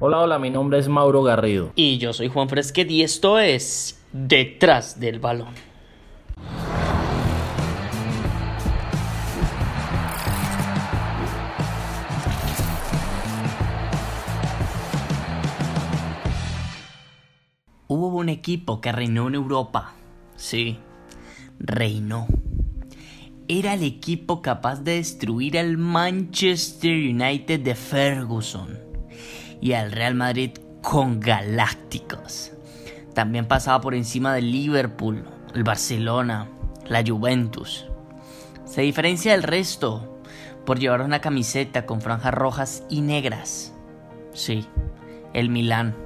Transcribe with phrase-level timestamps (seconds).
[0.00, 1.72] Hola, hola, mi nombre es Mauro Garrido.
[1.74, 5.54] Y yo soy Juan Fresquet y esto es Detrás del Balón.
[17.88, 19.94] Hubo un equipo que reinó en Europa.
[20.36, 20.78] Sí,
[21.58, 22.28] reinó.
[23.48, 28.87] Era el equipo capaz de destruir al Manchester United de Ferguson
[29.60, 30.52] y al Real Madrid
[30.82, 32.52] con Galácticos.
[33.14, 36.48] También pasaba por encima del Liverpool, el Barcelona,
[36.86, 37.86] la Juventus.
[38.64, 40.20] Se diferencia del resto
[40.64, 43.72] por llevar una camiseta con franjas rojas y negras.
[44.34, 44.66] Sí,
[45.32, 45.96] el Milán.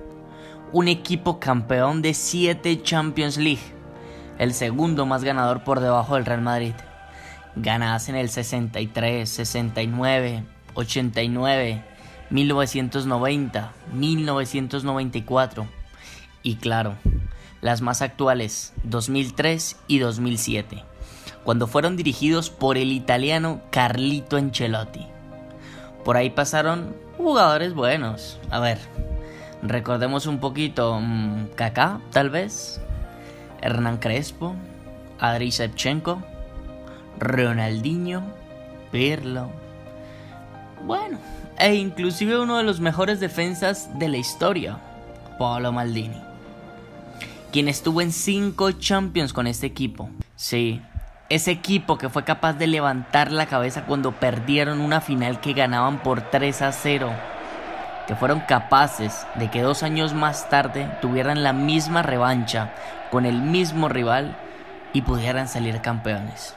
[0.73, 3.61] Un equipo campeón de 7 Champions League.
[4.39, 6.75] El segundo más ganador por debajo del Real Madrid.
[7.57, 10.45] Ganadas en el 63, 69,
[10.75, 11.85] 89,
[12.33, 15.67] 1990, 1994
[16.43, 16.95] y claro,
[17.61, 20.83] las más actuales, 2003 y 2007,
[21.45, 25.07] cuando fueron dirigidos por el italiano Carlito Ancelotti.
[26.07, 28.41] Por ahí pasaron jugadores buenos.
[28.51, 28.79] A ver,
[29.63, 32.81] recordemos un poquito, mmm, Kaká, tal vez,
[33.61, 34.57] Hernán Crespo,
[35.21, 36.23] Adri Shevchenko,
[37.19, 38.25] Ronaldinho,
[38.91, 39.51] Pirlo.
[40.85, 41.19] Bueno,
[41.59, 44.79] e inclusive uno de los mejores defensas de la historia,
[45.39, 46.21] Paolo Maldini,
[47.53, 50.11] quien estuvo en cinco Champions con este equipo.
[50.35, 50.83] Sí,
[51.29, 56.03] ese equipo que fue capaz de levantar la cabeza cuando perdieron una final que ganaban
[56.03, 57.11] por 3 a 0,
[58.09, 62.73] que fueron capaces de que dos años más tarde tuvieran la misma revancha
[63.11, 64.37] con el mismo rival
[64.93, 66.57] y pudieran salir campeones.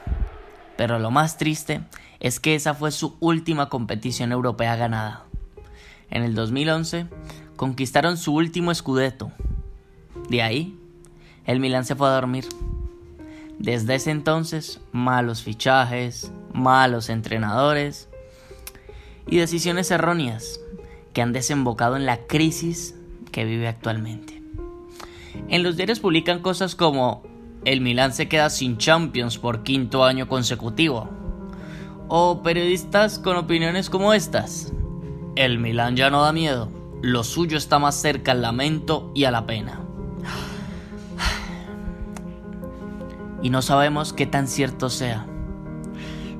[0.77, 1.81] Pero lo más triste
[2.19, 5.25] es que esa fue su última competición europea ganada.
[6.09, 7.07] En el 2011
[7.55, 9.31] conquistaron su último escudeto.
[10.29, 10.77] De ahí,
[11.45, 12.45] el Milan se fue a dormir.
[13.59, 18.09] Desde ese entonces, malos fichajes, malos entrenadores
[19.27, 20.59] y decisiones erróneas
[21.13, 22.95] que han desembocado en la crisis
[23.31, 24.41] que vive actualmente.
[25.47, 27.23] En los diarios publican cosas como
[27.65, 31.09] el Milan se queda sin Champions por quinto año consecutivo
[32.07, 34.71] o periodistas con opiniones como estas.
[35.35, 36.69] El Milán ya no da miedo,
[37.01, 39.81] lo suyo está más cerca al lamento y a la pena.
[43.41, 45.25] Y no sabemos qué tan cierto sea.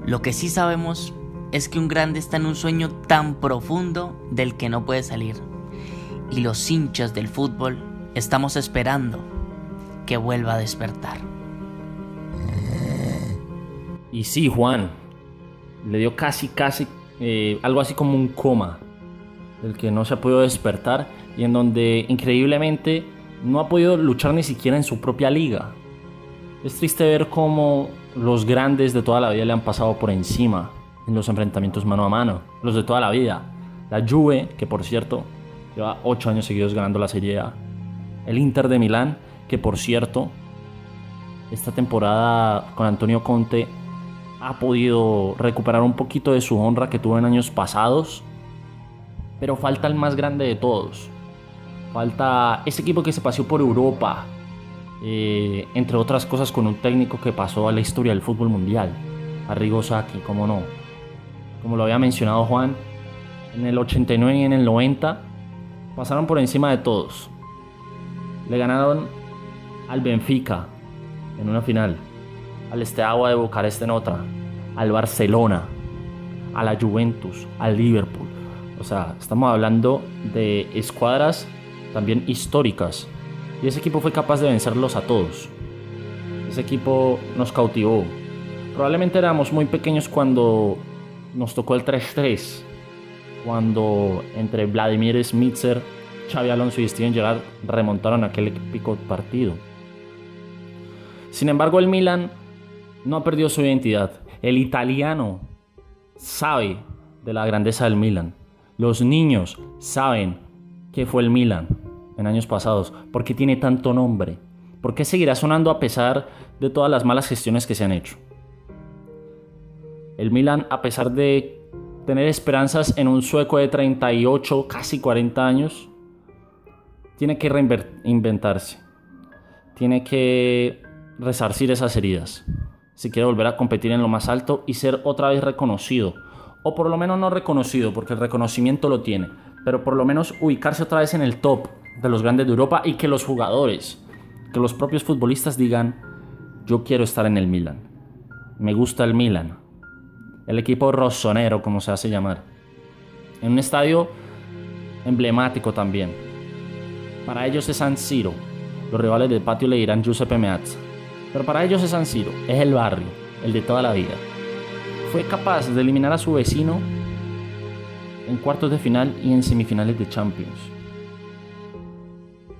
[0.05, 1.13] Lo que sí sabemos
[1.51, 5.35] es que un grande está en un sueño tan profundo del que no puede salir.
[6.31, 7.83] Y los hinchas del fútbol
[8.15, 9.34] estamos esperando
[10.05, 11.17] que vuelva a despertar.
[14.11, 14.89] Y sí, Juan,
[15.89, 16.87] le dio casi, casi
[17.19, 18.79] eh, algo así como un coma,
[19.61, 21.07] del que no se ha podido despertar
[21.37, 23.03] y en donde increíblemente
[23.43, 25.71] no ha podido luchar ni siquiera en su propia liga.
[26.63, 30.71] Es triste ver cómo los grandes de toda la vida le han pasado por encima
[31.07, 33.53] en los enfrentamientos mano a mano, los de toda la vida.
[33.91, 35.23] La Juve, que por cierto
[35.75, 37.53] lleva 8 años seguidos ganando la Serie A.
[38.25, 39.17] El Inter de Milán,
[39.47, 40.29] que por cierto,
[41.51, 43.67] esta temporada con Antonio Conte
[44.41, 48.23] ha podido recuperar un poquito de su honra que tuvo en años pasados.
[49.39, 51.09] Pero falta el más grande de todos.
[51.93, 54.25] Falta ese equipo que se paseó por Europa.
[55.03, 58.91] Eh, entre otras cosas con un técnico que pasó a la historia del fútbol mundial.
[59.47, 60.61] Arrigo Sacchi, como no.
[61.61, 62.75] Como lo había mencionado Juan,
[63.55, 65.21] en el 89 y en el 90
[65.95, 67.29] pasaron por encima de todos.
[68.49, 69.07] Le ganaron
[69.87, 70.67] al Benfica
[71.39, 71.97] en una final
[72.71, 74.19] al Steaua de Bucarest en otra,
[74.75, 75.63] al Barcelona,
[76.53, 78.27] a la Juventus, al Liverpool.
[78.79, 80.01] O sea, estamos hablando
[80.33, 81.47] de escuadras
[81.93, 83.07] también históricas.
[83.63, 85.49] Y ese equipo fue capaz de vencerlos a todos.
[86.49, 88.03] Ese equipo nos cautivó.
[88.73, 90.77] Probablemente éramos muy pequeños cuando
[91.33, 92.61] nos tocó el 3-3.
[93.45, 95.81] Cuando entre Vladimir Smitzer,
[96.31, 99.53] Xavi Alonso y Steven Gerrard remontaron aquel épico partido.
[101.35, 102.31] Sin embargo, el Milan
[103.03, 104.21] no ha perdido su identidad.
[104.41, 105.41] El italiano
[106.15, 106.77] sabe
[107.25, 108.35] de la grandeza del Milan.
[108.77, 110.37] Los niños saben
[110.93, 111.67] qué fue el Milan
[112.17, 112.93] en años pasados.
[113.11, 114.37] ¿Por qué tiene tanto nombre?
[114.79, 116.29] ¿Por qué seguirá sonando a pesar
[116.61, 118.15] de todas las malas gestiones que se han hecho?
[120.17, 121.59] El Milan, a pesar de
[122.05, 125.89] tener esperanzas en un sueco de 38, casi 40 años,
[127.17, 128.79] tiene que reinventarse.
[129.75, 130.84] Tiene que
[131.19, 132.45] resarcir esas heridas.
[132.93, 136.15] Si quiere volver a competir en lo más alto y ser otra vez reconocido.
[136.63, 139.29] O por lo menos no reconocido, porque el reconocimiento lo tiene,
[139.63, 141.67] pero por lo menos ubicarse otra vez en el top
[142.01, 144.01] de los grandes de Europa y que los jugadores,
[144.53, 146.01] que los propios futbolistas digan,
[146.65, 147.79] yo quiero estar en el Milan,
[148.57, 149.59] me gusta el Milan,
[150.47, 152.43] el equipo rossonero como se hace llamar,
[153.41, 154.07] en un estadio
[155.05, 156.11] emblemático también.
[157.25, 158.33] Para ellos es San Siro,
[158.91, 160.77] los rivales del patio le dirán Giuseppe Meazza,
[161.35, 163.07] pero para ellos es San Siro, es el barrio,
[163.43, 164.13] el de toda la vida.
[165.11, 166.79] Fue capaz de eliminar a su vecino
[168.25, 170.57] en cuartos de final y en semifinales de Champions.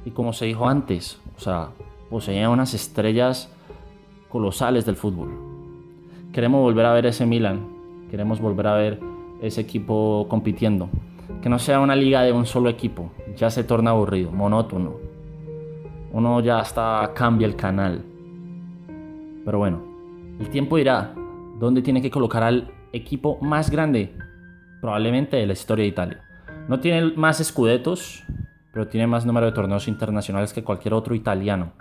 [0.04, 1.70] Y como se dijo antes, o sea,
[2.10, 3.50] poseía unas estrellas
[4.28, 5.30] colosales del fútbol.
[6.34, 7.66] Queremos volver a ver ese Milan,
[8.12, 9.00] queremos volver a ver
[9.42, 10.90] ese equipo compitiendo.
[11.42, 14.96] Que no sea una liga de un solo equipo, ya se torna aburrido, monótono.
[16.12, 18.04] Uno ya hasta cambia el canal.
[19.46, 19.82] Pero bueno,
[20.40, 21.14] el tiempo dirá
[21.60, 24.14] dónde tiene que colocar al equipo más grande
[24.82, 26.22] probablemente de la historia de Italia.
[26.68, 28.24] No tiene más escudetos,
[28.74, 31.74] pero tiene más número de torneos internacionales que cualquier otro italiano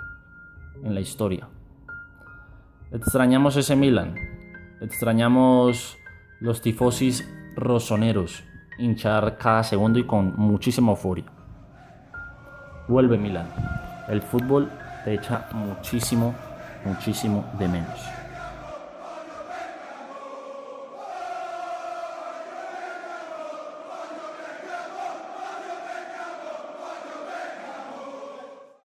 [0.82, 1.48] en la historia.
[2.92, 4.14] Extrañamos ese Milan,
[4.80, 5.96] extrañamos
[6.40, 8.44] los tifosis rosoneros,
[8.78, 11.24] hinchar cada segundo y con muchísima euforia.
[12.86, 13.48] Vuelve Milan.
[14.08, 14.70] El fútbol
[15.04, 16.34] te echa muchísimo,
[16.84, 18.23] muchísimo de menos.